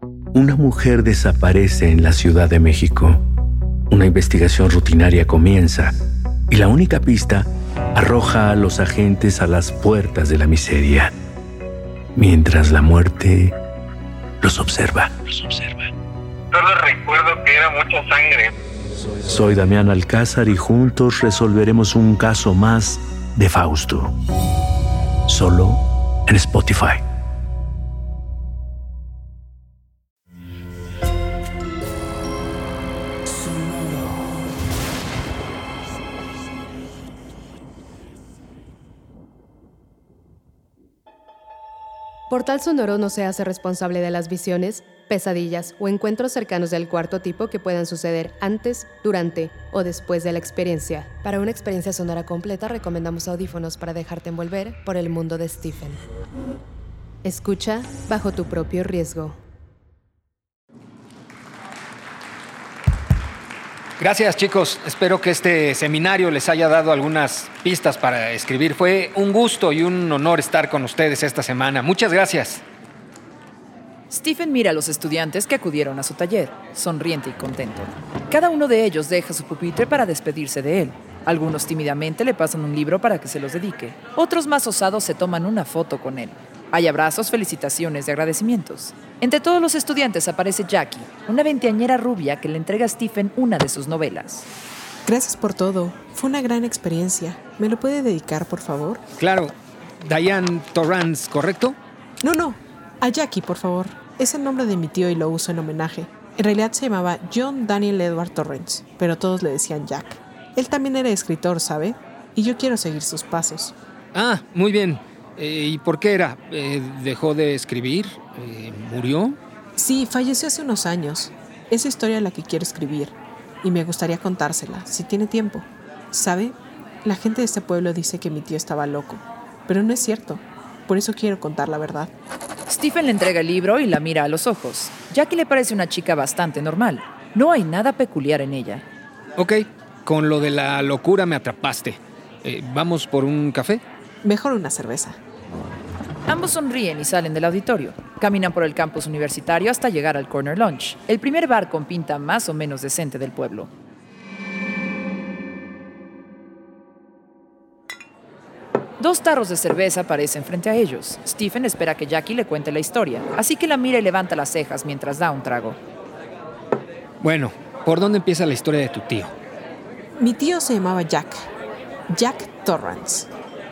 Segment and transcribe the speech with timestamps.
[0.00, 3.20] Una mujer desaparece en la Ciudad de México.
[3.90, 5.92] Una investigación rutinaria comienza
[6.50, 7.44] y la única pista
[7.94, 11.12] arroja a los agentes a las puertas de la miseria,
[12.16, 13.52] mientras la muerte
[14.40, 15.10] los observa.
[15.24, 15.84] Los observa.
[16.52, 18.52] Solo recuerdo que era mucha sangre.
[19.22, 23.00] Soy Damián Alcázar y juntos resolveremos un caso más
[23.36, 24.12] de Fausto.
[25.26, 25.76] Solo
[26.28, 27.00] en Spotify.
[42.28, 47.22] Portal Sonoro no se hace responsable de las visiones, pesadillas o encuentros cercanos del cuarto
[47.22, 51.08] tipo que puedan suceder antes, durante o después de la experiencia.
[51.22, 55.88] Para una experiencia sonora completa recomendamos audífonos para dejarte envolver por el mundo de Stephen.
[57.24, 59.32] Escucha bajo tu propio riesgo.
[64.00, 68.74] Gracias chicos, espero que este seminario les haya dado algunas pistas para escribir.
[68.74, 71.82] Fue un gusto y un honor estar con ustedes esta semana.
[71.82, 72.60] Muchas gracias.
[74.10, 77.82] Stephen mira a los estudiantes que acudieron a su taller, sonriente y contento.
[78.30, 80.92] Cada uno de ellos deja su pupitre para despedirse de él.
[81.26, 83.92] Algunos tímidamente le pasan un libro para que se los dedique.
[84.14, 86.30] Otros más osados se toman una foto con él.
[86.70, 88.92] Hay abrazos, felicitaciones y agradecimientos.
[89.20, 93.58] Entre todos los estudiantes aparece Jackie, una veinteañera rubia que le entrega a Stephen una
[93.58, 94.44] de sus novelas.
[95.06, 95.90] Gracias por todo.
[96.12, 97.38] Fue una gran experiencia.
[97.58, 99.00] ¿Me lo puede dedicar, por favor?
[99.18, 99.48] Claro.
[100.08, 101.74] Diane Torrance, ¿correcto?
[102.22, 102.54] No, no.
[103.00, 103.86] A Jackie, por favor.
[104.18, 106.06] Es el nombre de mi tío y lo uso en homenaje.
[106.36, 110.04] En realidad se llamaba John Daniel Edward Torrance, pero todos le decían Jack.
[110.56, 111.94] Él también era escritor, ¿sabe?
[112.34, 113.74] Y yo quiero seguir sus pasos.
[114.14, 115.00] Ah, muy bien.
[115.38, 116.36] Eh, ¿Y por qué era?
[116.50, 118.06] Eh, ¿Dejó de escribir?
[118.40, 119.32] Eh, ¿Murió?
[119.76, 121.30] Sí, falleció hace unos años.
[121.70, 123.08] Esa historia es la que quiero escribir
[123.62, 125.62] y me gustaría contársela, si tiene tiempo.
[126.10, 126.52] ¿Sabe?
[127.04, 129.14] La gente de este pueblo dice que mi tío estaba loco,
[129.68, 130.38] pero no es cierto.
[130.88, 132.08] Por eso quiero contar la verdad.
[132.68, 134.90] Stephen le entrega el libro y la mira a los ojos.
[135.14, 137.00] Jackie le parece una chica bastante normal.
[137.34, 138.82] No hay nada peculiar en ella.
[139.36, 139.52] Ok,
[140.04, 141.96] con lo de la locura me atrapaste.
[142.74, 143.80] ¿Vamos por un café?
[144.24, 145.10] Mejor una cerveza.
[146.28, 147.94] Ambos sonríen y salen del auditorio.
[148.20, 152.18] Caminan por el campus universitario hasta llegar al Corner Lunch, el primer bar con pinta
[152.18, 153.66] más o menos decente del pueblo.
[159.00, 161.18] Dos tarros de cerveza aparecen frente a ellos.
[161.26, 164.50] Stephen espera que Jackie le cuente la historia, así que la mira y levanta las
[164.50, 165.74] cejas mientras da un trago.
[167.22, 167.50] Bueno,
[167.86, 169.24] ¿por dónde empieza la historia de tu tío?
[170.20, 171.34] Mi tío se llamaba Jack.
[172.14, 173.28] Jack Torrance.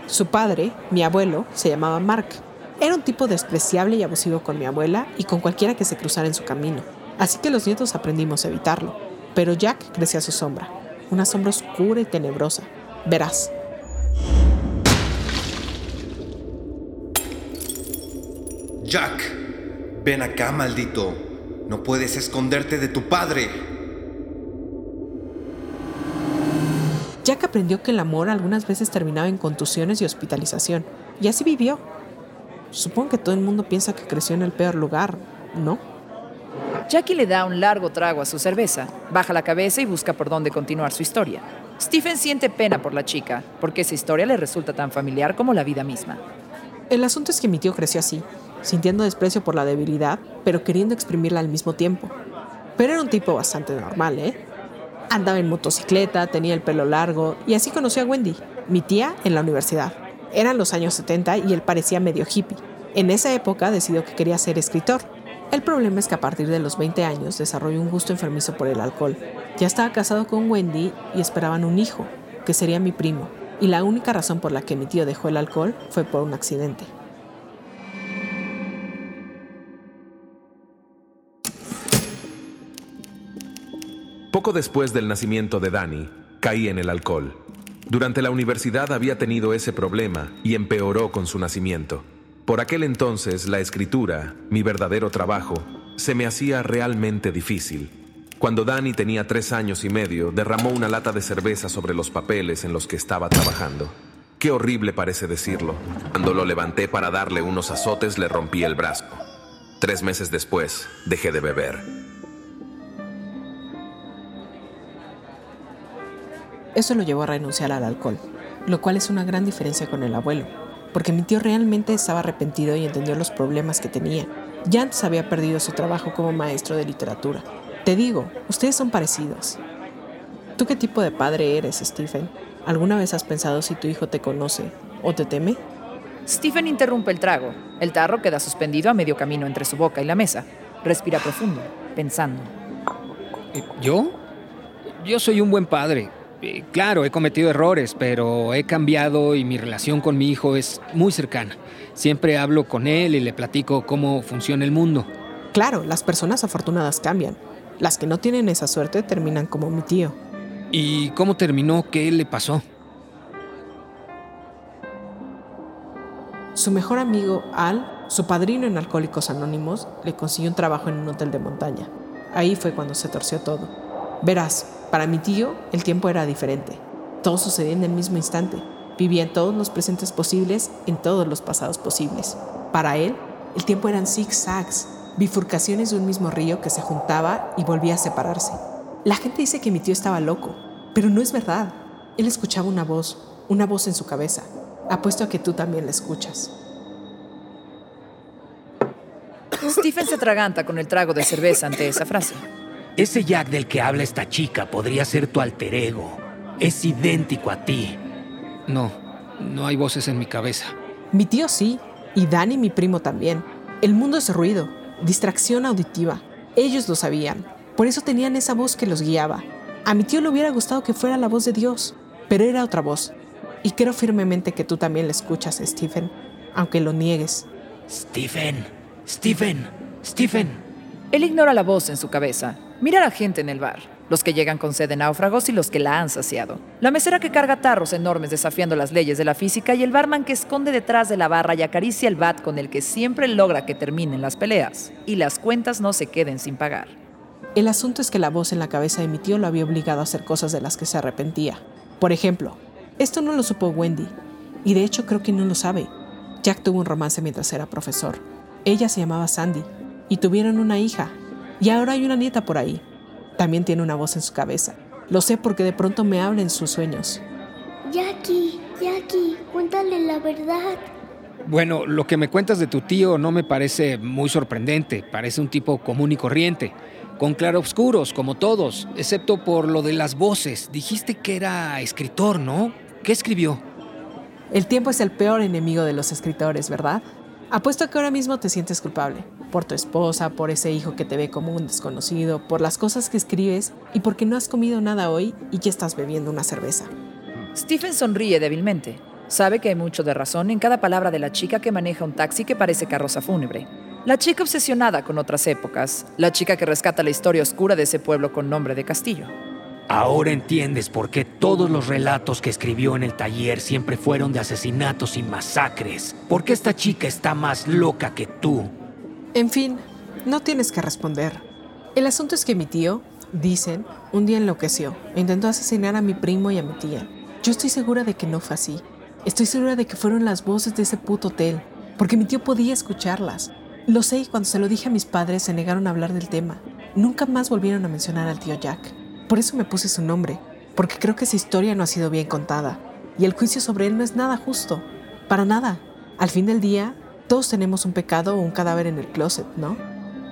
[0.07, 2.46] Su padre, mi abuelo, se llamaba Mark.
[2.79, 6.29] Era un tipo despreciable y abusivo con mi abuela y con cualquiera que se cruzara
[6.29, 6.83] en su camino.
[7.19, 8.95] Así que los nietos aprendimos a evitarlo.
[9.35, 10.69] Pero Jack crecía a su sombra,
[11.11, 12.63] una sombra oscura y tenebrosa.
[13.07, 13.51] Verás.
[18.85, 19.33] Jack,
[20.05, 21.15] ven acá, maldito.
[21.69, 23.49] No puedes esconderte de tu padre.
[27.25, 30.85] Jack aprendió que el amor algunas veces terminaba en contusiones y hospitalización.
[31.21, 31.81] Y así vivió.
[32.77, 35.17] Supongo que todo el mundo piensa que creció en el peor lugar,
[35.55, 35.79] ¿no?
[36.91, 40.29] Jackie le da un largo trago a su cerveza, baja la cabeza y busca por
[40.29, 41.41] dónde continuar su historia.
[41.81, 45.65] Stephen siente pena por la chica, porque esa historia le resulta tan familiar como la
[45.65, 46.19] vida misma.
[46.91, 48.23] El asunto es que mi tío creció así,
[48.61, 52.11] sintiendo desprecio por la debilidad, pero queriendo exprimirla al mismo tiempo.
[52.77, 54.37] Pero era un tipo bastante normal, ¿eh?
[55.09, 58.37] Andaba en motocicleta, tenía el pelo largo y así conoció a Wendy,
[58.69, 60.06] mi tía, en la universidad.
[60.33, 62.57] Eran los años 70 y él parecía medio hippie.
[62.95, 65.03] En esa época decidió que quería ser escritor.
[65.53, 68.69] El problema es que a partir de los 20 años desarrolló un gusto enfermizo por
[68.69, 69.17] el alcohol.
[69.59, 72.07] Ya estaba casado con Wendy y esperaban un hijo,
[72.45, 73.29] que sería mi primo.
[73.61, 76.35] Y la única razón por la que mi tío dejó el alcohol fue por un
[76.35, 76.85] accidente.
[84.37, 87.35] Poco después del nacimiento de Danny, caí en el alcohol.
[87.89, 92.03] Durante la universidad había tenido ese problema y empeoró con su nacimiento.
[92.45, 95.55] Por aquel entonces la escritura, mi verdadero trabajo,
[95.95, 97.89] se me hacía realmente difícil.
[98.41, 102.65] Cuando Danny tenía tres años y medio, derramó una lata de cerveza sobre los papeles
[102.65, 103.89] en los que estaba trabajando.
[104.41, 105.77] Qué horrible parece decirlo.
[106.11, 109.05] Cuando lo levanté para darle unos azotes, le rompí el brazo.
[109.81, 112.06] Tres meses después, dejé de beber.
[116.77, 118.19] Eso lo llevó a renunciar al alcohol,
[118.67, 120.45] lo cual es una gran diferencia con el abuelo,
[120.93, 124.27] porque mi tío realmente estaba arrepentido y entendió los problemas que tenía.
[124.67, 127.43] Ya antes había perdido su trabajo como maestro de literatura.
[127.87, 129.59] Te digo, ustedes son parecidos.
[130.59, 132.29] ¿Tú qué tipo de padre eres, Stephen?
[132.67, 134.71] ¿Alguna vez has pensado si tu hijo te conoce
[135.03, 135.57] o te teme?
[136.29, 137.55] Stephen interrumpe el trago.
[137.81, 140.45] El tarro queda suspendido a medio camino entre su boca y la mesa.
[140.85, 141.63] Respira profundo,
[141.95, 142.43] pensando.
[143.81, 144.11] ¿Yo?
[145.07, 146.11] Yo soy un buen padre.
[146.49, 150.81] Eh, claro, he cometido errores, pero he cambiado y mi relación con mi hijo es
[150.95, 151.57] muy cercana.
[151.95, 155.05] Siempre hablo con él y le platico cómo funciona el mundo.
[155.53, 157.37] Claro, las personas afortunadas cambian.
[157.81, 160.13] Las que no tienen esa suerte terminan como mi tío.
[160.71, 161.85] ¿Y cómo terminó?
[161.91, 162.63] ¿Qué le pasó?
[166.55, 171.09] Su mejor amigo, Al, su padrino en Alcohólicos Anónimos, le consiguió un trabajo en un
[171.09, 171.89] hotel de montaña.
[172.35, 173.86] Ahí fue cuando se torció todo.
[174.23, 176.79] Verás, para mi tío el tiempo era diferente.
[177.23, 178.63] Todo sucedía en el mismo instante.
[178.99, 182.37] Vivía en todos los presentes posibles, en todos los pasados posibles.
[182.73, 183.15] Para él,
[183.57, 187.99] el tiempo eran zigzags, bifurcaciones de un mismo río que se juntaba y volvía a
[187.99, 188.53] separarse.
[189.05, 190.55] La gente dice que mi tío estaba loco,
[190.95, 191.73] pero no es verdad.
[192.17, 193.19] Él escuchaba una voz,
[193.49, 194.43] una voz en su cabeza.
[194.91, 196.51] Apuesto a que tú también la escuchas.
[199.69, 202.35] Stephen se atraganta con el trago de cerveza ante esa frase.
[202.97, 206.17] Ese Jack del que habla esta chica podría ser tu alter ego.
[206.59, 207.95] Es idéntico a ti.
[208.67, 208.91] No,
[209.39, 210.65] no hay voces en mi cabeza.
[211.13, 211.79] Mi tío sí,
[212.15, 213.45] y Danny mi primo también.
[213.83, 214.71] El mundo es ruido,
[215.03, 216.23] distracción auditiva.
[216.57, 217.45] Ellos lo sabían,
[217.77, 219.45] por eso tenían esa voz que los guiaba.
[219.85, 221.95] A mi tío le hubiera gustado que fuera la voz de Dios,
[222.31, 223.13] pero era otra voz.
[223.63, 226.11] Y creo firmemente que tú también la escuchas, Stephen,
[226.55, 227.45] aunque lo niegues.
[227.91, 228.65] Stephen,
[229.07, 229.69] Stephen,
[230.03, 230.49] Stephen.
[231.13, 232.59] Él ignora la voz en su cabeza.
[232.81, 233.79] Mira a la gente en el bar,
[234.11, 236.59] los que llegan con sed de náufragos y los que la han saciado.
[236.81, 240.25] La mesera que carga tarros enormes desafiando las leyes de la física y el barman
[240.25, 243.65] que esconde detrás de la barra y acaricia el bat con el que siempre logra
[243.65, 246.89] que terminen las peleas y las cuentas no se queden sin pagar.
[247.55, 250.01] El asunto es que la voz en la cabeza de mi tío lo había obligado
[250.01, 251.59] a hacer cosas de las que se arrepentía.
[251.99, 252.59] Por ejemplo,
[252.99, 254.07] esto no lo supo Wendy,
[254.65, 255.87] y de hecho creo que no lo sabe.
[256.43, 258.19] Jack tuvo un romance mientras era profesor.
[258.67, 259.65] Ella se llamaba Sandy,
[260.11, 261.09] y tuvieron una hija,
[261.61, 262.81] y ahora hay una nieta por ahí.
[263.37, 264.75] También tiene una voz en su cabeza.
[265.09, 267.21] Lo sé porque de pronto me habla en sus sueños.
[267.93, 270.77] Jackie, Jackie, cuéntale la verdad.
[271.47, 275.05] Bueno, lo que me cuentas de tu tío no me parece muy sorprendente.
[275.11, 276.73] Parece un tipo común y corriente,
[277.19, 280.71] con claroscuros, como todos, excepto por lo de las voces.
[280.73, 282.73] Dijiste que era escritor, ¿no?
[283.05, 283.61] ¿Qué escribió?
[284.53, 287.03] El tiempo es el peor enemigo de los escritores, ¿verdad?
[287.49, 289.25] Apuesto que ahora mismo te sientes culpable.
[289.53, 293.09] Por tu esposa, por ese hijo que te ve como un desconocido, por las cosas
[293.09, 296.87] que escribes y porque no has comido nada hoy y que estás bebiendo una cerveza.
[297.57, 298.99] Stephen sonríe débilmente.
[299.29, 302.15] Sabe que hay mucho de razón en cada palabra de la chica que maneja un
[302.15, 303.69] taxi que parece carroza fúnebre.
[304.05, 308.01] La chica obsesionada con otras épocas, la chica que rescata la historia oscura de ese
[308.01, 309.27] pueblo con nombre de castillo.
[309.89, 314.41] Ahora entiendes por qué todos los relatos que escribió en el taller siempre fueron de
[314.41, 316.17] asesinatos y masacres.
[316.29, 318.69] Porque esta chica está más loca que tú.
[319.35, 319.79] En fin,
[320.25, 321.41] no tienes que responder.
[321.95, 323.01] El asunto es que mi tío,
[323.33, 327.09] dicen, un día enloqueció intentó asesinar a mi primo y a mi tía.
[327.45, 328.81] Yo estoy segura de que no fue así.
[329.25, 331.61] Estoy segura de que fueron las voces de ese puto hotel,
[331.97, 333.53] porque mi tío podía escucharlas.
[333.87, 336.29] Lo sé y cuando se lo dije a mis padres se negaron a hablar del
[336.29, 336.61] tema.
[336.97, 338.96] Nunca más volvieron a mencionar al tío Jack.
[339.29, 340.39] Por eso me puse su nombre,
[340.75, 342.79] porque creo que esa historia no ha sido bien contada.
[343.19, 344.83] Y el juicio sobre él no es nada justo.
[345.29, 345.81] Para nada.
[346.19, 346.95] Al fin del día,
[347.27, 349.77] todos tenemos un pecado o un cadáver en el closet, ¿no?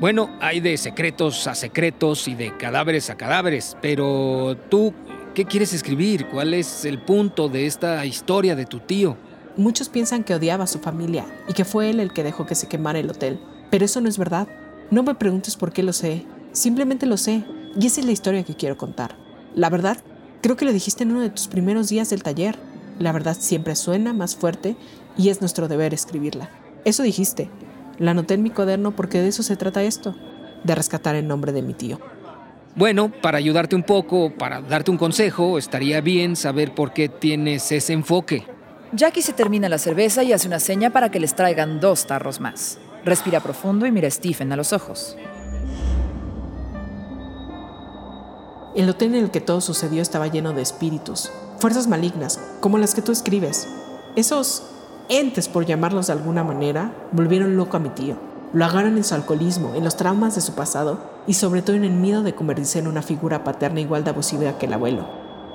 [0.01, 4.93] Bueno, hay de secretos a secretos y de cadáveres a cadáveres, pero tú,
[5.35, 6.27] ¿qué quieres escribir?
[6.29, 9.17] ¿Cuál es el punto de esta historia de tu tío?
[9.57, 12.57] Muchos piensan que odiaba a su familia y que fue él el que dejó que
[12.57, 14.49] se quemara el hotel, pero eso no es verdad.
[14.91, 17.45] No me preguntes por qué lo sé, simplemente lo sé,
[17.79, 19.17] y esa es la historia que quiero contar.
[19.55, 19.99] La verdad,
[20.43, 22.59] creo que lo dijiste en uno de tus primeros días del taller.
[22.99, 24.77] La verdad siempre suena más fuerte
[25.17, 26.51] y es nuestro deber escribirla.
[26.85, 27.51] Eso dijiste.
[27.99, 30.17] La anoté en mi cuaderno porque de eso se trata esto,
[30.65, 32.01] de rescatar el nombre de mi tío.
[32.75, 37.71] Bueno, para ayudarte un poco, para darte un consejo, estaría bien saber por qué tienes
[37.71, 38.45] ese enfoque.
[38.93, 42.41] Jackie se termina la cerveza y hace una seña para que les traigan dos tarros
[42.41, 42.79] más.
[43.05, 45.17] Respira profundo y mira a Stephen a los ojos.
[48.75, 52.93] El hotel en el que todo sucedió estaba lleno de espíritus, fuerzas malignas, como las
[52.93, 53.69] que tú escribes.
[54.17, 54.65] Esos
[55.09, 58.17] entes, por llamarlos de alguna manera, volvieron loco a mi tío.
[58.53, 61.85] Lo agarran en su alcoholismo, en los traumas de su pasado y sobre todo en
[61.85, 65.07] el miedo de convertirse en una figura paterna igual de abusiva que el abuelo.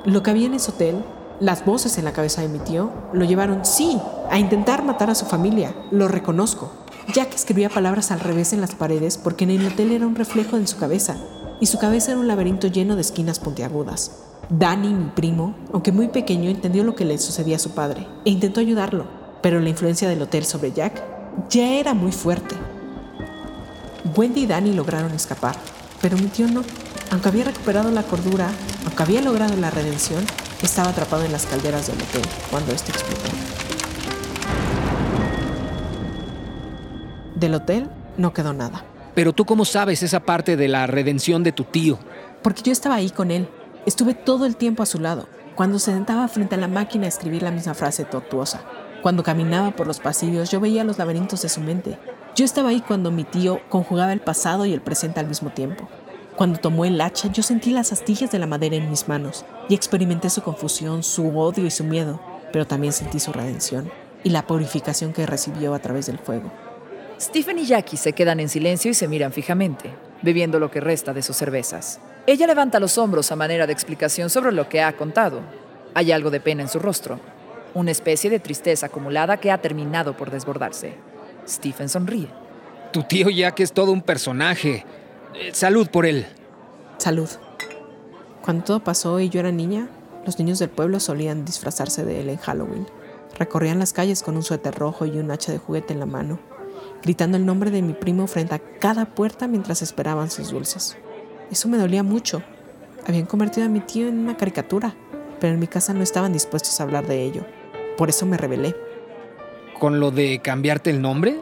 [0.06, 1.04] Lo que había en ese hotel,
[1.42, 4.00] las voces en la cabeza de mi tío, lo llevaron, sí,
[4.30, 5.76] a intentar matar a su familia.
[5.92, 6.72] Lo reconozco.
[7.14, 10.56] Jack escribía palabras al revés en las paredes porque en el hotel era un reflejo
[10.56, 11.18] en su cabeza,
[11.60, 14.12] y su cabeza era un laberinto lleno de esquinas puntiagudas.
[14.50, 18.32] Danny, mi primo, aunque muy pequeño, entendió lo que le sucedía a su padre e
[18.32, 19.06] intentó ayudarlo,
[19.42, 21.04] pero la influencia del hotel sobre Jack
[21.50, 22.56] ya era muy fuerte.
[24.16, 25.56] Wendy y Danny lograron escapar,
[26.02, 26.64] pero mi tío no.
[27.12, 28.50] Aunque había recuperado la cordura,
[28.86, 30.24] aunque había logrado la redención,
[30.62, 33.30] estaba atrapado en las calderas del hotel cuando este explotó.
[37.36, 38.84] Del hotel no quedó nada.
[39.20, 42.00] Pero tú cómo sabes esa parte de la redención de tu tío?
[42.42, 43.50] Porque yo estaba ahí con él.
[43.86, 45.28] Estuve todo el tiempo a su lado.
[45.56, 48.62] Cuando se sentaba frente a la máquina a escribir la misma frase tortuosa.
[49.02, 52.00] Cuando caminaba por los pasillos, yo veía los laberintos de su mente.
[52.34, 55.90] Yo estaba ahí cuando mi tío conjugaba el pasado y el presente al mismo tiempo.
[56.38, 59.76] Cuando tomó el hacha, yo sentí las astillas de la madera en mis manos y
[59.76, 62.22] experimenté su confusión, su odio y su miedo,
[62.54, 63.92] pero también sentí su redención
[64.24, 66.69] y la purificación que recibió a través del fuego.
[67.20, 71.14] Stephen y Jackie se quedan en silencio y se miran fijamente, bebiendo lo que resta
[71.14, 72.00] de sus cervezas.
[72.26, 75.42] Ella levanta los hombros a manera de explicación sobre lo que ha contado.
[75.94, 77.20] Hay algo de pena en su rostro,
[77.74, 80.94] una especie de tristeza acumulada que ha terminado por desbordarse.
[81.46, 82.30] Stephen sonríe.
[82.94, 84.86] Tu tío Jack es todo un personaje.
[85.36, 86.26] Eh, salud por él.
[87.00, 87.30] Salud.
[88.42, 89.90] Cuando todo pasó y yo era niña,
[90.26, 92.88] los niños del pueblo solían disfrazarse de él en Halloween.
[93.38, 96.40] Recorrían las calles con un suéter rojo y un hacha de juguete en la mano
[97.02, 100.98] gritando el nombre de mi primo frente a cada puerta mientras esperaban sus dulces.
[101.52, 102.44] Eso me dolía mucho.
[103.08, 104.96] Habían convertido a mi tío en una caricatura,
[105.40, 107.46] pero en mi casa no estaban dispuestos a hablar de ello.
[107.98, 108.76] Por eso me rebelé.
[109.80, 111.40] ¿Con lo de cambiarte el nombre?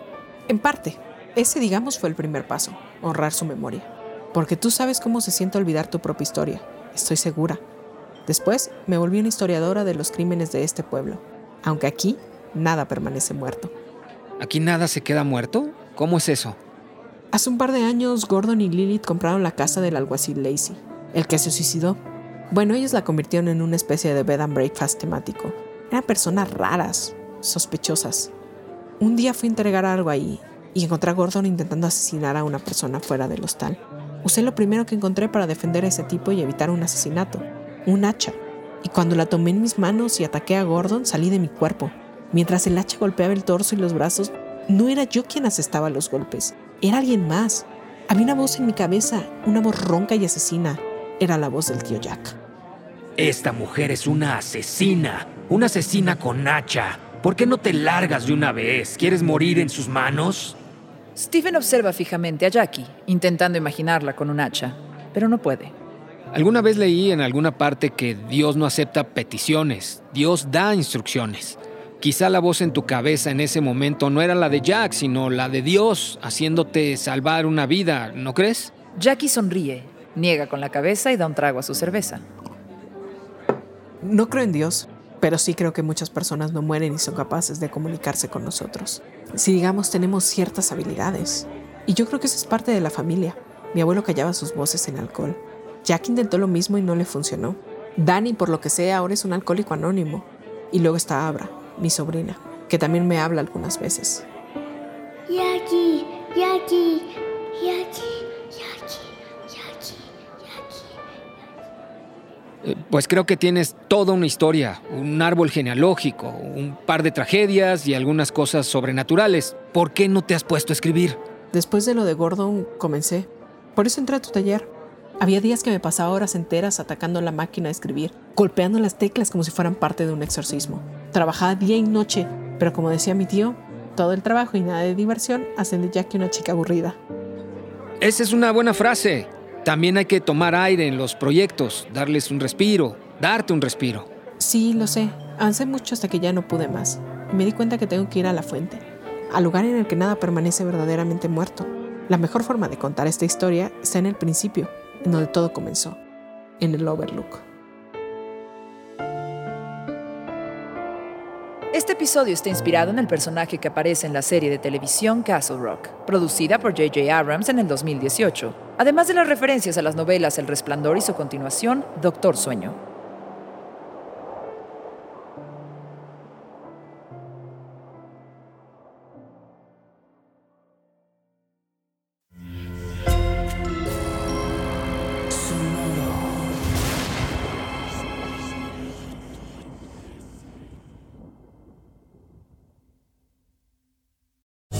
[0.47, 0.97] En parte.
[1.35, 2.71] Ese, digamos, fue el primer paso,
[3.01, 3.83] honrar su memoria.
[4.33, 6.61] Porque tú sabes cómo se siente olvidar tu propia historia,
[6.93, 7.59] estoy segura.
[8.27, 11.21] Después me volví una historiadora de los crímenes de este pueblo,
[11.63, 12.17] aunque aquí
[12.53, 13.71] nada permanece muerto.
[14.39, 15.71] ¿Aquí nada se queda muerto?
[15.95, 16.55] ¿Cómo es eso?
[17.31, 20.77] Hace un par de años, Gordon y Lilith compraron la casa del alguacil Lacey,
[21.15, 21.97] el que se suicidó.
[22.51, 25.51] Bueno, ellos la convirtieron en una especie de bed and breakfast temático.
[25.89, 28.29] Eran personas raras, sospechosas.
[28.99, 30.39] Un día fui a entregar algo ahí
[30.75, 33.79] y encontré a Gordon intentando asesinar a una persona fuera del hostal.
[34.23, 37.41] Usé lo primero que encontré para defender a ese tipo y evitar un asesinato,
[37.87, 38.33] un hacha.
[38.83, 41.91] Y cuando la tomé en mis manos y ataqué a Gordon, salí de mi cuerpo.
[42.33, 44.31] Mientras el hacha golpeaba el torso y los brazos,
[44.67, 47.65] no era yo quien asestaba los golpes, era alguien más.
[48.09, 50.77] Había una voz en mi cabeza, una voz ronca y asesina.
[51.19, 52.35] Era la voz del tío Jack.
[53.17, 56.99] Esta mujer es una asesina, una asesina con hacha.
[57.23, 58.95] ¿Por qué no te largas de una vez?
[58.97, 60.55] ¿Quieres morir en sus manos?
[61.17, 64.75] Stephen observa fijamente a Jackie, intentando imaginarla con un hacha,
[65.13, 65.71] pero no puede.
[66.31, 71.57] Alguna vez leí en alguna parte que Dios no acepta peticiones, Dios da instrucciones.
[71.99, 75.31] Quizá la voz en tu cabeza en ese momento no era la de Jack, sino
[75.31, 78.71] la de Dios, haciéndote salvar una vida, ¿no crees?
[78.99, 79.83] Jackie sonríe,
[80.15, 82.19] niega con la cabeza y da un trago a su cerveza.
[84.03, 84.87] No creo en Dios,
[85.19, 89.01] pero sí creo que muchas personas no mueren y son capaces de comunicarse con nosotros.
[89.33, 91.47] Si digamos tenemos ciertas habilidades.
[91.87, 93.35] Y yo creo que eso es parte de la familia.
[93.73, 95.35] Mi abuelo callaba sus voces en alcohol.
[95.83, 97.55] Jack intentó lo mismo y no le funcionó.
[97.95, 100.23] Danny, por lo que sea, ahora es un alcohólico anónimo.
[100.71, 102.37] Y luego está Abra, mi sobrina,
[102.69, 104.25] que también me habla algunas veces.
[105.29, 106.05] Yaki,
[106.35, 107.01] Yaki,
[107.63, 108.13] Yaki,
[108.51, 109.03] Yaki,
[109.55, 109.95] Yaki,
[112.63, 112.75] Yaki.
[112.89, 117.93] Pues creo que tienes toda una historia, un árbol genealógico, un par de tragedias y
[117.93, 119.55] algunas cosas sobrenaturales.
[119.73, 121.17] ¿Por qué no te has puesto a escribir?
[121.51, 123.27] Después de lo de Gordon, comencé.
[123.75, 124.67] Por eso entré a tu taller.
[125.19, 129.31] Había días que me pasaba horas enteras atacando la máquina de escribir, golpeando las teclas
[129.31, 130.79] como si fueran parte de un exorcismo.
[131.17, 132.27] Trabajaba día y noche,
[132.59, 133.55] pero como decía mi tío,
[133.95, 136.95] todo el trabajo y nada de diversión hacen de Jackie una chica aburrida.
[138.01, 139.27] Esa es una buena frase.
[139.65, 144.07] También hay que tomar aire en los proyectos, darles un respiro, darte un respiro.
[144.37, 145.09] Sí, lo sé.
[145.39, 147.01] Avancé mucho hasta que ya no pude más.
[147.33, 148.77] Y me di cuenta que tengo que ir a la fuente,
[149.33, 151.65] al lugar en el que nada permanece verdaderamente muerto.
[152.09, 154.69] La mejor forma de contar esta historia está en el principio,
[155.03, 155.97] en donde todo comenzó,
[156.59, 157.46] en el Overlook.
[161.77, 165.57] Este episodio está inspirado en el personaje que aparece en la serie de televisión Castle
[165.57, 167.15] Rock, producida por J.J.
[167.15, 171.13] Abrams en el 2018, además de las referencias a las novelas El Resplandor y su
[171.13, 172.96] continuación, Doctor Sueño.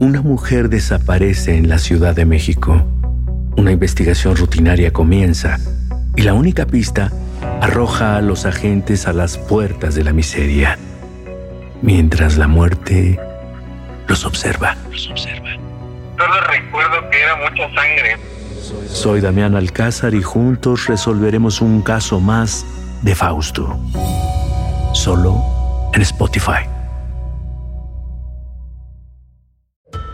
[0.00, 2.86] Una mujer desaparece en la Ciudad de México.
[3.56, 5.58] Una investigación rutinaria comienza
[6.16, 7.12] y la única pista
[7.60, 10.78] arroja a los agentes a las puertas de la miseria,
[11.82, 13.20] mientras la muerte
[14.06, 14.74] los observa.
[14.90, 15.50] Los observa.
[16.16, 18.16] Solo recuerdo que era mucha sangre.
[18.88, 22.64] Soy Damián Alcázar y juntos resolveremos un caso más
[23.02, 23.78] de Fausto.
[24.94, 26.77] Solo en Spotify.